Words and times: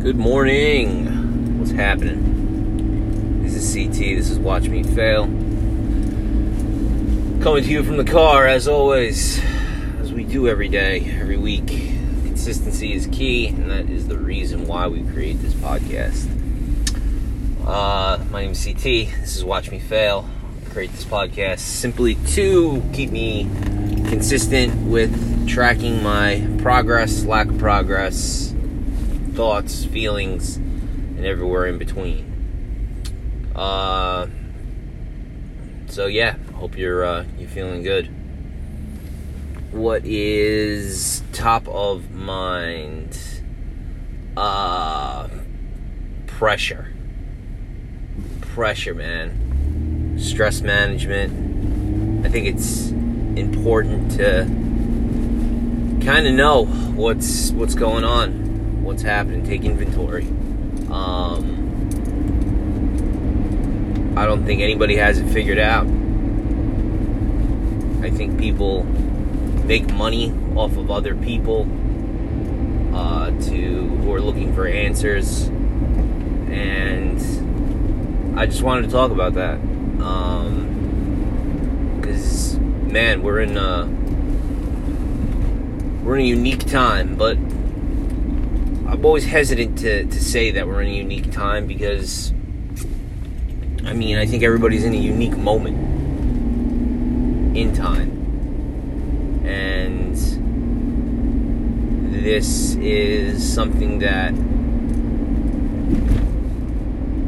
Good 0.00 0.16
morning. 0.16 1.58
What's 1.58 1.72
happening? 1.72 3.42
This 3.42 3.56
is 3.56 3.74
CT. 3.74 3.98
This 3.98 4.30
is 4.30 4.38
Watch 4.38 4.68
Me 4.68 4.84
Fail. 4.84 5.24
Coming 7.42 7.64
to 7.64 7.68
you 7.68 7.82
from 7.82 7.96
the 7.96 8.04
car, 8.04 8.46
as 8.46 8.68
always, 8.68 9.40
as 10.00 10.12
we 10.12 10.22
do 10.22 10.46
every 10.46 10.68
day, 10.68 11.00
every 11.20 11.36
week. 11.36 11.66
Consistency 11.66 12.92
is 12.92 13.08
key, 13.08 13.48
and 13.48 13.68
that 13.72 13.90
is 13.90 14.06
the 14.06 14.16
reason 14.16 14.68
why 14.68 14.86
we 14.86 15.02
create 15.02 15.42
this 15.42 15.54
podcast. 15.54 16.28
Uh, 17.66 18.22
my 18.30 18.42
name 18.42 18.52
is 18.52 18.64
CT. 18.64 18.82
This 18.82 19.36
is 19.36 19.44
Watch 19.44 19.72
Me 19.72 19.80
Fail. 19.80 20.30
I 20.64 20.70
create 20.70 20.92
this 20.92 21.04
podcast 21.04 21.58
simply 21.58 22.14
to 22.34 22.84
keep 22.92 23.10
me 23.10 23.48
consistent 24.08 24.74
with 24.88 25.48
tracking 25.48 26.04
my 26.04 26.46
progress, 26.58 27.24
lack 27.24 27.48
of 27.48 27.58
progress, 27.58 28.54
thoughts, 29.38 29.84
feelings, 29.84 30.56
and 30.56 31.24
everywhere 31.24 31.68
in 31.68 31.78
between. 31.78 33.52
Uh, 33.54 34.26
so 35.86 36.06
yeah, 36.06 36.36
hope 36.54 36.76
you're 36.76 37.04
uh, 37.04 37.24
you're 37.38 37.48
feeling 37.48 37.84
good. 37.84 38.06
What 39.70 40.04
is 40.04 41.22
top 41.32 41.68
of 41.68 42.10
mind? 42.10 43.16
Uh, 44.36 45.28
pressure. 46.26 46.92
Pressure, 48.40 48.94
man. 48.94 50.16
Stress 50.18 50.62
management. 50.62 52.26
I 52.26 52.28
think 52.28 52.48
it's 52.48 52.88
important 53.38 54.10
to 54.16 54.46
kind 56.04 56.26
of 56.26 56.34
know 56.34 56.64
what's 56.64 57.52
what's 57.52 57.76
going 57.76 58.02
on 58.02 58.47
what's 58.88 59.02
happening, 59.02 59.44
take 59.44 59.64
inventory. 59.64 60.24
Um, 60.90 61.66
I 64.16 64.24
don't 64.24 64.46
think 64.46 64.62
anybody 64.62 64.96
has 64.96 65.18
it 65.18 65.28
figured 65.30 65.58
out. 65.58 65.86
I 68.02 68.08
think 68.08 68.38
people 68.38 68.84
make 69.66 69.92
money 69.92 70.32
off 70.56 70.78
of 70.78 70.90
other 70.90 71.14
people 71.14 71.68
uh, 72.94 73.30
to 73.30 73.52
who 73.52 74.10
are 74.14 74.22
looking 74.22 74.54
for 74.54 74.66
answers, 74.66 75.48
and 76.48 77.20
I 78.38 78.46
just 78.46 78.62
wanted 78.62 78.86
to 78.86 78.90
talk 78.90 79.10
about 79.10 79.34
that 79.34 79.60
because 82.00 82.54
um, 82.56 82.90
man, 82.90 83.22
we're 83.22 83.40
in 83.40 83.58
a 83.58 83.86
we're 86.02 86.16
in 86.16 86.24
a 86.24 86.28
unique 86.28 86.64
time, 86.64 87.16
but 87.16 87.36
I'm 88.88 89.04
always 89.04 89.26
hesitant 89.26 89.78
to, 89.80 90.06
to 90.06 90.24
say 90.24 90.50
that 90.52 90.66
we're 90.66 90.80
in 90.80 90.88
a 90.88 90.94
unique 90.94 91.30
time 91.30 91.66
because, 91.66 92.32
I 93.84 93.92
mean, 93.92 94.16
I 94.16 94.24
think 94.24 94.42
everybody's 94.42 94.82
in 94.82 94.94
a 94.94 94.98
unique 94.98 95.36
moment 95.36 95.76
in 97.54 97.74
time. 97.74 99.44
And 99.44 100.16
this 102.24 102.76
is 102.76 103.46
something 103.46 103.98
that 103.98 104.32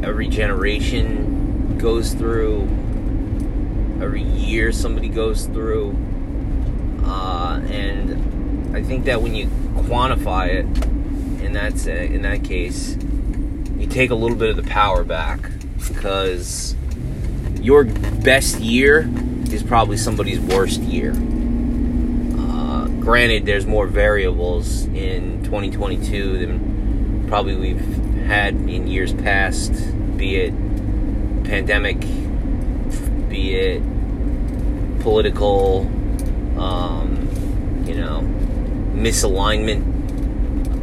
every 0.03 0.29
generation 0.29 1.77
goes 1.77 2.15
through, 2.15 2.63
every 4.01 4.23
year 4.23 4.71
somebody 4.71 5.09
goes 5.09 5.45
through. 5.45 5.95
Uh, 7.03 7.61
and 7.69 8.75
I 8.75 8.81
think 8.81 9.05
that 9.05 9.21
when 9.21 9.35
you 9.35 9.45
quantify 9.75 10.47
it, 10.47 11.00
in 11.51 11.55
that 11.55 11.87
in 11.87 12.21
that 12.21 12.43
case, 12.45 12.95
you 13.77 13.85
take 13.87 14.09
a 14.09 14.15
little 14.15 14.37
bit 14.37 14.49
of 14.49 14.55
the 14.55 14.63
power 14.63 15.03
back 15.03 15.39
because 15.87 16.75
your 17.59 17.83
best 17.83 18.59
year 18.59 19.09
is 19.51 19.61
probably 19.61 19.97
somebody's 19.97 20.39
worst 20.39 20.79
year. 20.81 21.11
Uh, 21.11 22.87
granted, 23.01 23.45
there's 23.45 23.65
more 23.65 23.85
variables 23.85 24.85
in 24.85 25.43
2022 25.43 26.37
than 26.37 27.25
probably 27.27 27.55
we've 27.55 28.25
had 28.25 28.53
in 28.53 28.87
years 28.87 29.13
past, 29.13 29.73
be 30.15 30.37
it 30.37 30.53
pandemic, 31.43 31.99
be 33.29 33.55
it 33.55 33.83
political, 35.01 35.81
um, 36.57 37.27
you 37.85 37.95
know, 37.95 38.21
misalignment 38.95 39.91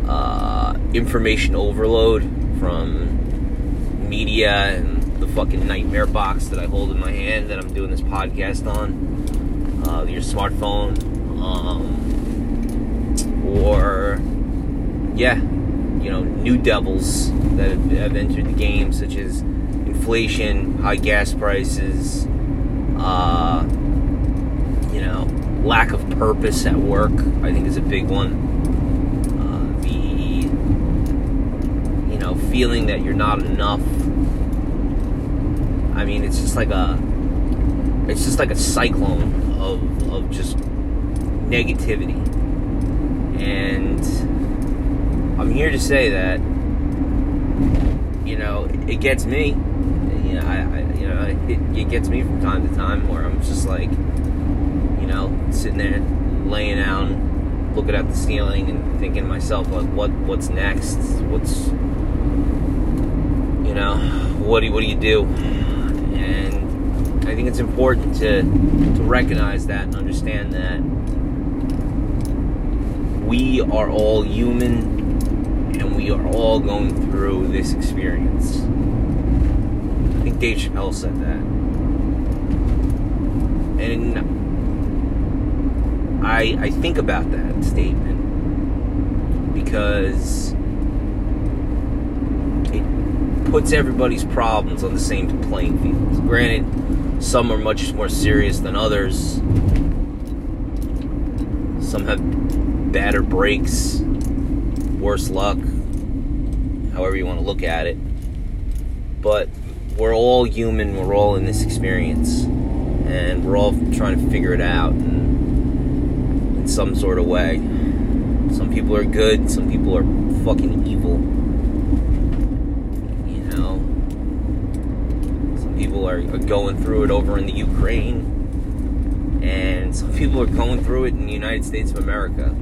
uh, 0.09 0.58
information 0.95 1.55
overload 1.55 2.23
from 2.59 4.09
media 4.09 4.51
and 4.51 5.03
the 5.21 5.27
fucking 5.29 5.67
nightmare 5.67 6.07
box 6.07 6.49
that 6.49 6.59
I 6.59 6.67
hold 6.67 6.91
in 6.91 6.99
my 6.99 7.13
hand 7.13 7.51
that 7.51 7.59
I'm 7.59 7.73
doing 7.75 7.91
this 7.91 8.01
podcast 8.01 8.67
on, 8.67 9.87
uh, 9.87 10.05
your 10.05 10.23
smartphone, 10.23 10.99
um, 11.43 11.97
or 13.47 14.21
yeah, 15.15 15.37
you 15.37 16.11
know, 16.11 16.23
new 16.23 16.57
devils 16.57 17.31
that 17.57 17.71
have, 17.71 17.91
have 17.91 18.17
entered 18.17 18.47
the 18.47 18.53
game, 18.53 18.93
such 18.93 19.17
as 19.17 19.41
inflation, 19.41 20.79
high 20.79 20.97
gas 20.97 21.35
prices, 21.35 22.27
uh, 22.99 23.65
you 24.93 25.01
know, 25.01 25.29
lack 25.65 25.93
of 25.93 26.09
purpose 26.11 26.65
at 26.67 26.77
work. 26.77 27.13
I 27.43 27.53
think 27.53 27.67
is 27.67 27.77
a 27.77 27.83
big 27.83 28.07
one. 28.09 28.58
Feeling 32.59 32.87
that 32.87 33.03
you're 33.03 33.15
not 33.15 33.39
enough. 33.39 33.81
I 35.97 36.05
mean, 36.05 36.25
it's 36.25 36.41
just 36.41 36.57
like 36.57 36.71
a 36.71 36.99
it's 38.09 38.25
just 38.25 38.41
like 38.41 38.51
a 38.51 38.57
cyclone 38.57 39.61
of 39.61 39.81
of 40.13 40.29
just 40.33 40.57
negativity. 41.47 42.19
And 43.41 44.01
I'm 45.41 45.53
here 45.53 45.71
to 45.71 45.79
say 45.79 46.09
that 46.09 46.41
you 48.27 48.37
know, 48.37 48.65
it 48.89 49.01
gets 49.01 49.25
me. 49.25 49.51
You 49.51 50.35
know, 50.35 50.45
I, 50.45 50.57
I 50.57 50.81
you 50.99 51.07
know, 51.07 51.23
it, 51.23 51.79
it 51.79 51.89
gets 51.89 52.09
me 52.09 52.23
from 52.23 52.41
time 52.43 52.69
to 52.69 52.75
time 52.75 53.07
where 53.07 53.25
I'm 53.25 53.41
just 53.41 53.69
like, 53.69 53.93
you 53.93 55.07
know, 55.07 55.33
sitting 55.53 55.79
there 55.79 56.01
laying 56.45 56.79
down, 56.79 57.73
looking 57.77 57.95
at 57.95 58.09
the 58.09 58.17
ceiling 58.17 58.69
and 58.69 58.99
thinking 58.99 59.23
to 59.23 59.29
myself 59.29 59.69
like 59.69 59.87
what 59.91 60.11
what's 60.11 60.49
next? 60.49 60.97
What's 61.31 61.71
you 63.67 63.75
know, 63.75 63.97
what 64.39 64.61
do 64.61 64.73
what 64.73 64.81
do 64.81 64.87
you 64.87 64.97
do? 64.97 65.25
And 66.15 67.29
I 67.29 67.35
think 67.35 67.49
it's 67.49 67.59
important 67.59 68.17
to 68.17 68.43
to 68.43 69.03
recognize 69.03 69.67
that 69.67 69.85
and 69.85 69.97
understand 69.97 70.53
that 70.53 70.81
we 73.27 73.61
are 73.61 73.91
all 73.91 74.23
human 74.23 74.99
and 75.79 75.95
we 75.95 76.11
are 76.11 76.27
all 76.29 76.61
going 76.61 77.11
through 77.11 77.49
this 77.49 77.73
experience. 77.75 78.61
I 80.17 80.23
think 80.23 80.39
Dave 80.39 80.57
Chappelle 80.57 80.95
said 80.95 81.15
that. 81.21 81.43
And 83.85 84.19
I 86.27 86.57
I 86.59 86.71
think 86.71 86.97
about 86.99 87.31
that 87.31 87.65
statement 87.65 88.19
because 89.55 90.55
puts 93.51 93.73
everybody's 93.73 94.25
problems 94.25 94.85
on 94.85 94.95
the 94.95 95.01
same 95.01 95.41
playing 95.43 95.79
field. 95.83 96.29
Granted, 96.29 97.23
some 97.23 97.51
are 97.51 97.57
much 97.57 97.93
more 97.93 98.09
serious 98.09 98.61
than 98.61 98.77
others. 98.77 99.37
Some 101.81 102.07
have 102.07 102.93
badder 102.93 103.23
breaks, 103.23 104.01
worse 104.99 105.31
luck, 105.31 105.59
however 106.93 107.17
you 107.17 107.25
want 107.25 107.39
to 107.39 107.45
look 107.45 107.63
at 107.63 107.87
it. 107.87 107.97
But 109.23 109.49
we're 109.97 110.15
all 110.15 110.45
human, 110.45 110.97
we're 110.97 111.15
all 111.15 111.35
in 111.37 111.47
this 111.47 111.63
experience, 111.63 112.45
and 112.45 113.45
we're 113.45 113.57
all 113.57 113.73
trying 113.95 114.23
to 114.23 114.31
figure 114.31 114.53
it 114.53 114.61
out 114.61 114.93
in, 114.93 116.57
in 116.59 116.69
some 116.69 116.95
sort 116.95 117.19
of 117.19 117.27
way. 117.27 117.57
Some 118.53 118.71
people 118.73 118.95
are 118.95 119.05
good, 119.05 119.51
some 119.51 119.71
people 119.71 119.97
are 119.97 120.05
fucking 120.45 120.87
evil 120.87 121.19
people 125.79 126.09
are, 126.09 126.17
are 126.17 126.18
going 126.37 126.83
through 126.83 127.05
it 127.05 127.11
over 127.11 127.39
in 127.39 127.47
the 127.47 127.53
Ukraine, 127.53 129.41
and 129.43 129.97
some 129.97 130.15
people 130.15 130.43
are 130.43 130.47
going 130.47 130.85
through 130.85 131.05
it 131.05 131.15
in 131.15 131.27
the 131.27 131.33
United 131.33 131.65
States 131.65 131.91
of 131.91 131.99
America. 131.99 132.55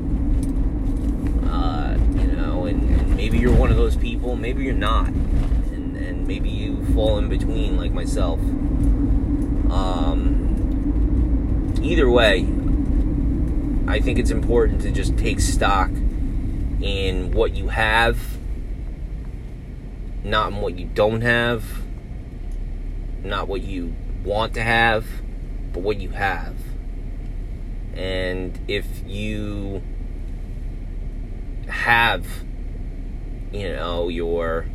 Uh, 1.44 1.96
you 2.14 2.26
know, 2.28 2.66
and, 2.66 2.88
and, 2.88 3.16
maybe 3.16 3.38
you're 3.38 3.56
one 3.56 3.70
of 3.70 3.76
those 3.76 3.96
people, 3.96 4.36
maybe 4.36 4.62
you're 4.62 4.74
not, 4.74 5.08
and, 5.08 5.96
and 5.96 6.28
maybe 6.28 6.48
you 6.48 6.84
fall 6.94 7.18
in 7.18 7.28
between 7.28 7.76
like 7.76 7.92
myself. 7.92 8.38
Um, 9.70 11.74
either 11.82 12.08
way, 12.08 12.46
I 13.88 14.00
think 14.00 14.18
it's 14.18 14.30
important 14.30 14.82
to 14.82 14.92
just 14.92 15.16
take 15.16 15.40
stock 15.40 15.90
in 16.80 17.32
what 17.32 17.56
you 17.56 17.68
have 17.68 18.36
not 20.26 20.52
in 20.52 20.60
what 20.60 20.78
you 20.78 20.86
don't 20.86 21.22
have, 21.22 21.82
not 23.26 23.48
what 23.48 23.62
you 23.62 23.94
want 24.24 24.54
to 24.54 24.62
have, 24.62 25.06
but 25.72 25.82
what 25.82 26.00
you 26.00 26.10
have. 26.10 26.54
And 27.94 28.58
if 28.68 28.86
you 29.06 29.82
have, 31.68 32.26
you 33.52 33.72
know, 33.72 34.08
your, 34.08 34.66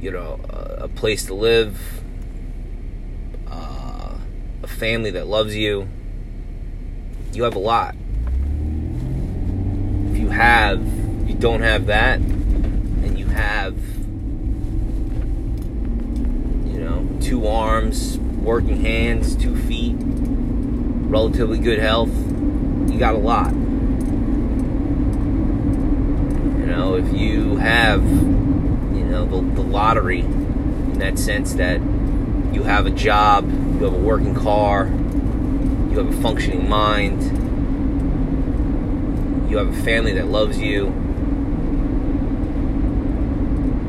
you 0.00 0.10
know, 0.10 0.40
a, 0.48 0.88
place 0.88 1.26
to 1.26 1.34
live, 1.34 2.02
uh, 3.46 4.14
a 4.62 4.66
family 4.66 5.10
that 5.12 5.26
loves 5.26 5.54
you, 5.54 5.88
you 7.32 7.44
have 7.44 7.54
a 7.54 7.60
lot. 7.60 7.94
If 10.10 10.18
you 10.18 10.30
have, 10.30 10.80
you 11.28 11.34
don't 11.34 11.62
have 11.62 11.86
that, 11.86 12.18
and 12.18 13.18
you 13.18 13.26
have, 13.26 13.76
you 16.66 16.80
know, 16.80 17.06
two 17.20 17.46
arms, 17.46 18.18
working 18.18 18.80
hands, 18.80 19.36
two 19.36 19.54
feet, 19.54 19.96
relatively 19.98 21.58
good 21.58 21.78
health, 21.78 22.10
you 22.90 22.98
got 22.98 23.14
a 23.14 23.18
lot. 23.18 23.52
You 26.58 26.66
know, 26.66 26.94
if 26.96 27.12
you 27.12 27.56
have, 27.56 28.02
you 28.04 29.04
know, 29.04 29.26
the, 29.26 29.40
the 29.54 29.62
lottery 29.62 30.20
in 30.20 30.98
that 30.98 31.18
sense 31.18 31.54
that 31.54 31.80
you 32.52 32.62
have 32.64 32.86
a 32.86 32.90
job, 32.90 33.48
you 33.48 33.84
have 33.84 33.94
a 33.94 33.98
working 33.98 34.34
car, 34.34 34.86
you 34.86 35.98
have 35.98 36.08
a 36.08 36.22
functioning 36.22 36.68
mind, 36.68 37.22
you 39.50 39.56
have 39.56 39.68
a 39.68 39.82
family 39.82 40.12
that 40.12 40.28
loves 40.28 40.58
you, 40.58 40.86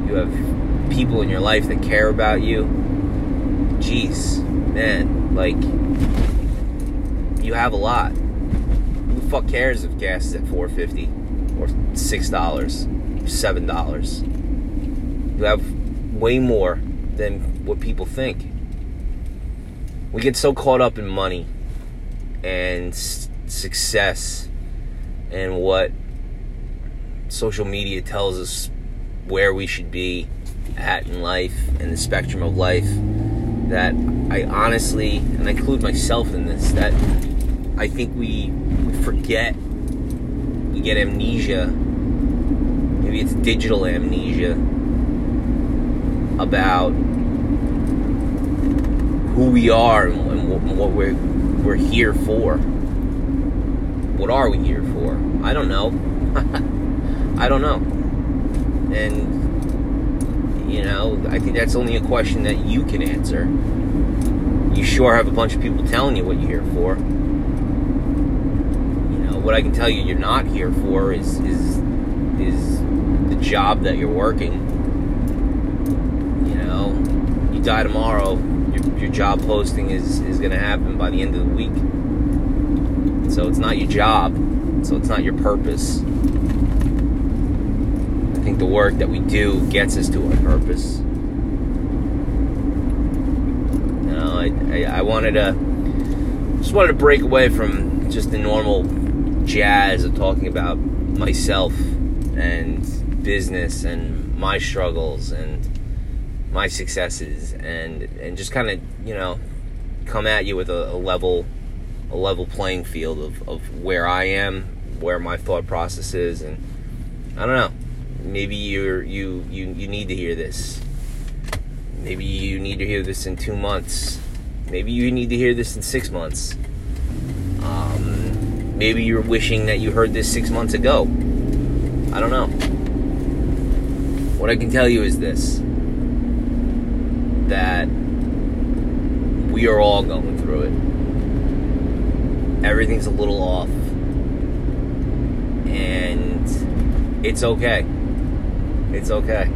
you 0.07 0.15
have 0.15 0.31
people 0.91 1.21
in 1.21 1.29
your 1.29 1.39
life 1.39 1.67
that 1.67 1.81
care 1.81 2.09
about 2.09 2.41
you. 2.41 2.90
Jeez, 3.81 4.43
man, 4.73 5.35
like 5.35 5.55
you 7.43 7.53
have 7.53 7.73
a 7.73 7.77
lot. 7.77 8.11
Who 8.11 9.15
the 9.19 9.29
fuck 9.29 9.47
cares 9.47 9.83
if 9.83 9.97
gas 9.97 10.25
is 10.25 10.35
at 10.35 10.47
four 10.47 10.69
fifty 10.69 11.09
or 11.59 11.67
six 11.95 12.29
dollars, 12.29 12.87
seven 13.25 13.65
dollars? 13.65 14.21
You 14.21 15.43
have 15.45 15.63
way 16.13 16.39
more 16.39 16.79
than 17.15 17.65
what 17.65 17.79
people 17.79 18.05
think. 18.05 18.45
We 20.11 20.21
get 20.21 20.35
so 20.35 20.53
caught 20.53 20.81
up 20.81 20.97
in 20.97 21.07
money 21.07 21.47
and 22.43 22.93
s- 22.93 23.29
success 23.47 24.47
and 25.31 25.57
what 25.57 25.91
social 27.29 27.65
media 27.65 28.01
tells 28.01 28.37
us 28.37 28.69
where 29.25 29.53
we 29.53 29.65
should 29.65 29.89
be 29.89 30.27
at 30.77 31.07
in 31.07 31.21
life 31.21 31.53
and 31.79 31.91
the 31.91 31.97
spectrum 31.97 32.43
of 32.43 32.57
life 32.57 32.87
that 33.71 33.95
I 34.29 34.43
honestly, 34.43 35.17
and 35.17 35.47
I 35.47 35.51
include 35.51 35.81
myself 35.81 36.33
in 36.33 36.45
this, 36.45 36.71
that 36.73 36.93
I 37.77 37.87
think 37.87 38.15
we, 38.15 38.51
forget, 39.03 39.55
we 39.55 40.81
get 40.81 40.97
amnesia. 40.97 41.67
Maybe 41.67 43.21
it's 43.21 43.33
digital 43.33 43.85
amnesia 43.85 44.51
about 46.41 46.91
who 49.35 49.51
we 49.51 49.69
are 49.69 50.07
and 50.07 50.77
what 50.77 50.91
we're 50.91 51.15
we're 51.63 51.75
here 51.75 52.13
for. 52.13 52.57
What 54.17 54.29
are 54.29 54.49
we 54.49 54.57
here 54.57 54.83
for? 54.83 55.15
I 55.43 55.53
don't 55.53 55.69
know. 55.69 55.89
I 57.39 57.47
don't 57.47 57.61
know. 57.61 57.75
And 58.95 59.40
you 60.71 60.83
know, 60.83 61.21
I 61.27 61.37
think 61.39 61.57
that's 61.57 61.75
only 61.75 61.97
a 61.97 62.01
question 62.01 62.43
that 62.43 62.65
you 62.65 62.83
can 62.85 63.01
answer. 63.03 63.43
You 64.73 64.85
sure 64.85 65.15
have 65.15 65.27
a 65.27 65.31
bunch 65.31 65.53
of 65.53 65.61
people 65.61 65.85
telling 65.85 66.15
you 66.15 66.23
what 66.23 66.39
you're 66.39 66.49
here 66.49 66.73
for 66.73 66.95
You 69.11 69.17
know, 69.19 69.37
what 69.39 69.53
I 69.53 69.61
can 69.61 69.73
tell 69.73 69.89
you 69.89 70.01
you're 70.01 70.17
not 70.17 70.47
here 70.47 70.71
for 70.71 71.11
is 71.11 71.39
is 71.39 71.77
is 72.39 72.79
the 73.29 73.37
job 73.41 73.81
that 73.81 73.97
you're 73.97 74.07
working. 74.07 74.53
You 76.47 76.55
know, 76.55 77.51
you 77.51 77.61
die 77.61 77.83
tomorrow, 77.83 78.37
your, 78.73 78.97
your 78.97 79.11
job 79.11 79.41
posting 79.41 79.89
is 79.89 80.19
is 80.21 80.39
going 80.39 80.51
to 80.51 80.59
happen 80.59 80.97
by 80.97 81.09
the 81.09 81.21
end 81.21 81.35
of 81.35 81.41
the 81.45 81.53
week. 81.53 81.73
So 83.31 83.49
it's 83.49 83.59
not 83.59 83.77
your 83.77 83.89
job. 83.89 84.35
So 84.85 84.95
it's 84.95 85.09
not 85.09 85.21
your 85.23 85.37
purpose. 85.37 86.01
I 88.41 88.43
think 88.43 88.57
the 88.57 88.65
work 88.65 88.95
that 88.95 89.07
we 89.07 89.19
do 89.19 89.69
gets 89.69 89.95
us 89.97 90.09
to 90.09 90.25
our 90.25 90.35
purpose. 90.37 90.99
I, 94.41 94.47
I, 94.71 94.83
I 94.97 95.01
wanted 95.03 95.33
to 95.33 95.55
just 96.57 96.73
wanted 96.73 96.87
to 96.87 96.93
break 96.95 97.21
away 97.21 97.49
from 97.49 98.09
just 98.09 98.31
the 98.31 98.39
normal 98.39 98.83
jazz 99.45 100.03
of 100.03 100.15
talking 100.15 100.47
about 100.47 100.79
myself 100.79 101.71
and 102.35 103.23
business 103.23 103.83
and 103.83 104.35
my 104.39 104.57
struggles 104.57 105.31
and 105.31 105.69
my 106.51 106.67
successes 106.67 107.53
and 107.53 108.01
and 108.19 108.37
just 108.37 108.51
kind 108.51 108.71
of 108.71 108.81
you 109.05 109.13
know 109.13 109.39
come 110.07 110.25
at 110.25 110.45
you 110.45 110.55
with 110.55 110.71
a, 110.71 110.91
a, 110.91 110.97
level 110.97 111.45
a 112.09 112.15
level 112.15 112.47
playing 112.47 112.83
field 112.83 113.19
of, 113.19 113.47
of 113.47 113.83
where 113.83 114.07
I 114.07 114.23
am 114.23 114.63
where 114.99 115.19
my 115.19 115.37
thought 115.37 115.67
process 115.67 116.15
is 116.15 116.41
and 116.41 116.57
I 117.37 117.45
don't 117.45 117.55
know 117.55 117.90
maybe 118.31 118.55
you're 118.55 119.03
you 119.03 119.45
you 119.49 119.67
you 119.73 119.87
need 119.87 120.07
to 120.07 120.15
hear 120.15 120.35
this 120.35 120.81
maybe 121.99 122.23
you 122.23 122.59
need 122.59 122.79
to 122.79 122.85
hear 122.85 123.03
this 123.03 123.25
in 123.25 123.35
two 123.35 123.55
months 123.55 124.19
maybe 124.69 124.91
you 124.91 125.11
need 125.11 125.29
to 125.29 125.37
hear 125.37 125.53
this 125.53 125.75
in 125.75 125.81
six 125.81 126.09
months 126.09 126.55
um, 127.61 128.31
Maybe 128.81 129.03
you're 129.03 129.21
wishing 129.21 129.67
that 129.67 129.77
you 129.77 129.91
heard 129.91 130.11
this 130.11 130.33
six 130.33 130.49
months 130.49 130.73
ago. 130.73 131.03
I 132.11 132.19
don't 132.19 132.31
know. 132.31 132.47
What 134.39 134.49
I 134.49 134.55
can 134.55 134.71
tell 134.71 134.89
you 134.89 135.03
is 135.03 135.19
this 135.19 135.61
that 137.47 137.87
we 139.51 139.67
are 139.67 139.79
all 139.79 140.01
going 140.01 140.35
through 140.41 140.61
it. 140.63 140.73
Everything's 142.65 143.05
a 143.05 143.11
little 143.11 143.39
off. 143.39 143.69
And 145.69 147.23
it's 147.23 147.43
okay. 147.43 147.85
It's 148.93 149.09
okay. 149.09 149.49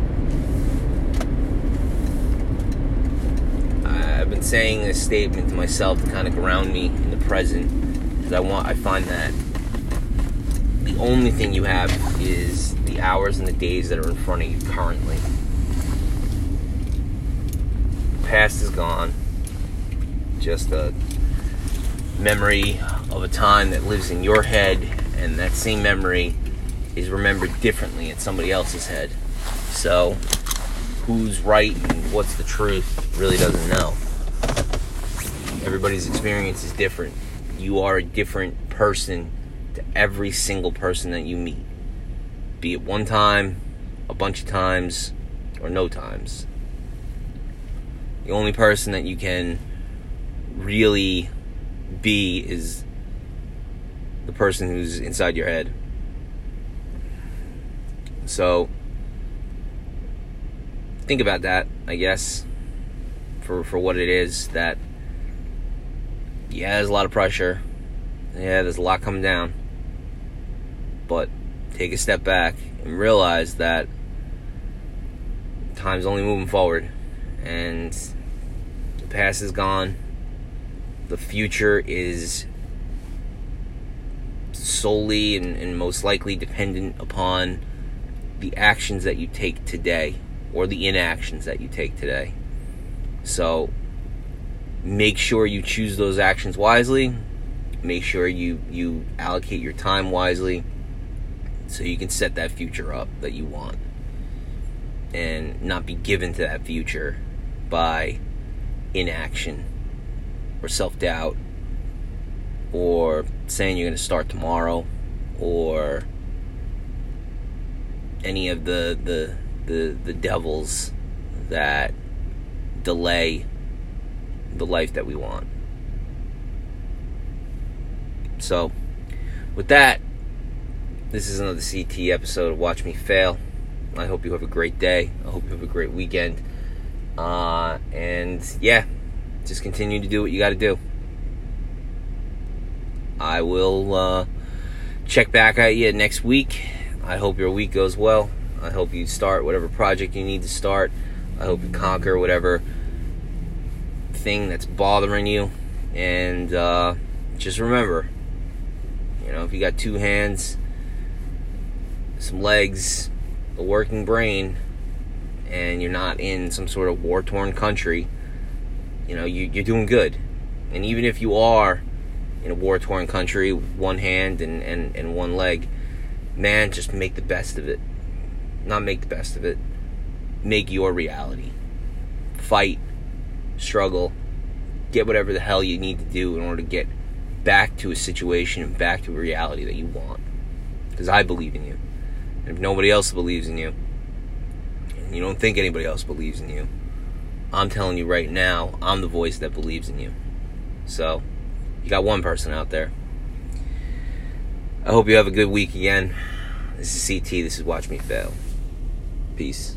I've 3.86 4.30
been 4.30 4.42
saying 4.42 4.82
this 4.82 5.04
statement 5.04 5.50
to 5.50 5.56
myself 5.56 6.04
to 6.04 6.10
kind 6.10 6.27
of 6.27 6.34
ground 6.34 6.74
me 6.74 6.88
in 6.88 7.12
the 7.12 7.18
present 7.25 7.70
because 8.18 8.34
I 8.34 8.39
want 8.39 8.65
I 8.68 8.74
find 8.74 9.06
that 9.06 9.32
the 10.84 10.98
only 10.98 11.32
thing 11.32 11.54
you 11.54 11.63
have 11.65 11.92
is 12.22 12.74
the 12.86 13.01
hours 13.01 13.38
and 13.38 13.48
the 13.48 13.54
days 13.54 13.89
that 13.89 14.00
are 14.00 14.10
in 14.10 14.15
front 14.15 14.42
of 14.44 14.50
you 14.50 14.60
currently. 14.72 15.18
The 18.22 18.27
past 18.27 18.62
is 18.62 18.70
gone. 18.70 19.13
Just 20.39 20.72
a 20.72 20.94
memory 22.20 22.80
of 23.12 23.22
a 23.22 23.27
time 23.27 23.72
that 23.72 23.84
lives 23.84 24.10
in 24.10 24.24
your 24.24 24.44
head, 24.44 24.88
and 25.18 25.36
that 25.38 25.51
same 25.51 25.84
memory 25.84 26.34
is 26.96 27.10
remembered 27.10 27.60
differently 27.62 28.10
in 28.10 28.18
somebody 28.18 28.51
else's 28.51 28.88
head. 28.88 29.12
So, 29.75 30.13
who's 31.05 31.41
right 31.41 31.75
and 31.75 32.12
what's 32.12 32.36
the 32.36 32.44
truth 32.44 33.17
really 33.17 33.38
doesn't 33.38 33.70
know. 33.70 33.94
Everybody's 35.65 36.08
experience 36.08 36.63
is 36.63 36.74
different 36.74 37.13
you 37.58 37.79
are 37.79 37.98
a 37.98 38.03
different 38.03 38.70
person 38.70 39.32
to 39.74 39.84
every 39.96 40.32
single 40.32 40.72
person 40.72 41.12
that 41.12 41.22
you 41.22 41.38
meet. 41.38 41.63
Be 42.60 42.74
it 42.74 42.82
one 42.82 43.05
time, 43.05 43.60
a 44.10 44.13
bunch 44.13 44.41
of 44.41 44.48
times, 44.48 45.13
or 45.62 45.70
no 45.70 45.88
times. 45.88 46.48
The 48.25 48.32
only 48.32 48.53
person 48.53 48.91
that 48.94 49.03
you 49.03 49.15
can 49.15 49.60
really 50.55 51.29
be 52.01 52.39
is 52.39 52.84
the 54.25 54.32
person 54.32 54.70
who's 54.70 55.00
inside 55.00 55.36
your 55.36 55.48
head. 55.48 55.72
So, 58.25 58.70
think 61.06 61.22
about 61.22 61.42
that, 61.42 61.68
I 61.88 61.96
guess, 61.96 62.46
for, 63.42 63.64
for 63.64 63.78
what 63.78 63.98
it 63.98 64.10
is 64.10 64.48
that 64.50 64.78
yeah, 66.50 66.78
there's 66.78 66.90
a 66.90 66.94
lot 66.94 67.06
of 67.06 67.12
pressure. 67.12 67.62
Yeah, 68.34 68.64
there's 68.64 68.78
a 68.78 68.82
lot 68.82 69.02
coming 69.02 69.22
down. 69.22 69.54
But 71.08 71.30
take 71.74 71.92
a 71.92 71.98
step 71.98 72.24
back 72.24 72.56
and 72.84 72.98
realize 72.98 73.56
that 73.56 73.88
time's 75.76 76.06
only 76.06 76.24
moving 76.24 76.48
forward 76.48 76.90
and 77.44 77.92
the 78.98 79.08
past 79.08 79.42
is 79.42 79.52
gone. 79.52 79.96
The 81.10 81.18
future 81.18 81.80
is 81.80 82.46
solely 84.54 85.36
and, 85.36 85.58
and 85.58 85.78
most 85.78 86.04
likely 86.04 86.36
dependent 86.36 86.96
upon 87.00 87.60
the 88.40 88.56
actions 88.56 89.04
that 89.04 89.18
you 89.18 89.28
take 89.28 89.66
today 89.66 90.16
or 90.56 90.66
the 90.66 90.88
inactions 90.88 91.46
that 91.46 91.60
you 91.60 91.68
take 91.68 91.98
today. 91.98 92.34
So 93.24 93.70
make 94.84 95.18
sure 95.18 95.46
you 95.46 95.62
choose 95.62 95.98
those 95.98 96.18
actions 96.18 96.58
wisely. 96.58 97.14
Make 97.84 98.04
sure 98.04 98.28
you 98.28 98.62
you 98.72 99.06
allocate 99.20 99.62
your 99.62 99.74
time 99.74 100.10
wisely 100.10 100.64
so 101.68 101.84
you 101.84 101.98
can 101.98 102.10
set 102.10 102.36
that 102.36 102.52
future 102.52 102.94
up 102.94 103.10
that 103.22 103.34
you 103.34 103.46
want 103.46 103.78
and 105.14 105.62
not 105.62 105.86
be 105.86 105.94
given 105.94 106.34
to 106.34 106.42
that 106.42 106.64
future 106.64 107.18
by 107.70 108.20
inaction 108.94 109.66
or 110.62 110.70
self-doubt 110.70 111.36
or 112.72 113.26
saying 113.48 113.78
you're 113.78 113.88
going 113.88 113.98
to 113.98 114.02
start 114.02 114.30
tomorrow 114.30 114.86
or 115.40 116.04
any 118.24 118.50
of 118.50 118.66
the 118.66 118.98
the 119.04 119.36
the, 119.66 119.98
the 120.04 120.14
devils 120.14 120.92
that 121.50 121.94
delay 122.84 123.46
the 124.54 124.66
life 124.66 124.94
that 124.94 125.06
we 125.06 125.16
want. 125.16 125.48
So, 128.38 128.72
with 129.56 129.68
that, 129.70 130.02
this 131.12 131.30
is 131.30 131.40
another 131.40 131.62
CT 131.62 132.10
episode 132.12 132.52
of 132.52 132.60
Watch 132.60 132.84
Me 132.84 132.94
Fail. 132.94 133.38
I 133.98 134.06
hope 134.06 134.26
you 134.26 134.34
have 134.34 134.44
a 134.44 134.48
great 134.48 134.78
day. 134.78 135.12
I 135.26 135.30
hope 135.30 135.44
you 135.46 135.50
have 135.52 135.64
a 135.64 135.68
great 135.68 135.92
weekend. 135.92 136.42
Uh, 137.18 137.78
and 137.94 138.46
yeah, 138.60 138.86
just 139.46 139.62
continue 139.62 140.02
to 140.02 140.08
do 140.08 140.22
what 140.22 140.32
you 140.32 140.40
got 140.40 140.50
to 140.50 140.56
do. 140.56 140.78
I 143.20 143.42
will 143.42 143.96
uh, 143.96 144.26
check 145.06 145.32
back 145.32 145.58
at 145.58 145.76
you 145.76 145.94
next 145.94 146.24
week. 146.24 146.68
I 147.04 147.18
hope 147.18 147.38
your 147.38 147.52
week 147.52 147.72
goes 147.72 147.96
well. 147.96 148.30
I 148.62 148.72
hope 148.72 148.94
you 148.94 149.06
start 149.08 149.46
whatever 149.46 149.68
project 149.68 150.16
you 150.16 150.24
need 150.24 150.42
to 150.42 150.50
start. 150.50 150.92
I 151.40 151.46
hope 151.46 151.62
you 151.64 151.70
conquer 151.70 152.18
whatever 152.18 152.62
thing 154.14 154.50
that's 154.50 154.66
bothering 154.66 155.28
you. 155.28 155.52
And 155.94 156.54
uh, 156.54 156.96
just 157.38 157.60
remember, 157.60 158.10
you 159.26 159.32
know, 159.32 159.44
if 159.44 159.54
you 159.54 159.60
got 159.60 159.78
two 159.78 159.96
hands, 159.96 160.58
some 162.20 162.42
legs, 162.42 163.10
a 163.58 163.64
working 163.64 164.06
brain, 164.06 164.58
and 165.50 165.82
you're 165.82 165.92
not 165.92 166.20
in 166.20 166.52
some 166.52 166.68
sort 166.68 166.90
of 166.90 167.04
war 167.04 167.22
torn 167.22 167.54
country, 167.54 168.08
you 169.08 169.16
know, 169.16 169.26
you, 169.26 169.44
you're 169.54 169.64
doing 169.64 169.86
good. 169.86 170.18
And 170.74 170.84
even 170.84 171.06
if 171.06 171.22
you 171.22 171.36
are 171.36 171.82
in 172.44 172.52
a 172.52 172.56
war 172.56 172.80
torn 172.80 173.08
country 173.08 173.52
one 173.52 174.00
hand 174.00 174.42
and, 174.42 174.62
and, 174.64 174.96
and 174.96 175.16
one 175.16 175.36
leg, 175.36 175.68
man, 176.36 176.72
just 176.72 176.94
make 176.94 177.16
the 177.16 177.22
best 177.22 177.58
of 177.58 177.68
it. 177.68 177.80
Not 178.66 178.84
make 178.84 179.02
the 179.02 179.08
best 179.08 179.36
of 179.36 179.46
it, 179.46 179.58
make 180.44 180.72
your 180.72 180.92
reality. 180.92 181.52
Fight, 182.38 182.80
struggle, 183.58 184.12
get 184.92 185.08
whatever 185.08 185.34
the 185.34 185.40
hell 185.40 185.64
you 185.64 185.78
need 185.78 186.00
to 186.00 186.06
do 186.06 186.36
in 186.36 186.42
order 186.42 186.62
to 186.62 186.68
get 186.68 186.88
back 187.44 187.78
to 187.78 187.92
a 187.92 187.96
situation 187.96 188.64
and 188.64 188.78
back 188.78 189.04
to 189.04 189.12
a 189.16 189.20
reality 189.20 189.64
that 189.66 189.76
you 189.76 189.86
want. 189.86 190.20
Because 190.90 191.10
I 191.10 191.24
believe 191.24 191.56
in 191.56 191.66
you. 191.66 191.78
And 192.46 192.56
if 192.56 192.60
nobody 192.60 192.90
else 192.90 193.12
believes 193.12 193.48
in 193.48 193.58
you, 193.58 193.74
and 194.98 195.16
you 195.16 195.22
don't 195.22 195.40
think 195.40 195.58
anybody 195.58 195.86
else 195.86 196.04
believes 196.04 196.42
in 196.42 196.50
you, 196.50 196.68
I'm 197.54 197.70
telling 197.70 197.98
you 197.98 198.06
right 198.06 198.30
now, 198.30 198.78
I'm 198.82 199.02
the 199.02 199.08
voice 199.08 199.38
that 199.40 199.54
believes 199.54 199.90
in 199.90 200.00
you. 200.00 200.14
So, 200.86 201.22
you 201.84 201.90
got 201.90 202.04
one 202.04 202.22
person 202.22 202.52
out 202.52 202.70
there. 202.70 202.92
I 204.84 204.92
hope 204.92 205.08
you 205.08 205.16
have 205.16 205.28
a 205.28 205.32
good 205.32 205.50
week 205.50 205.74
again. 205.74 206.16
This 206.78 206.96
is 206.96 207.08
CT. 207.08 207.30
This 207.30 207.58
is 207.58 207.64
Watch 207.64 207.90
Me 207.90 207.98
Fail. 207.98 208.34
Peace. 209.36 209.75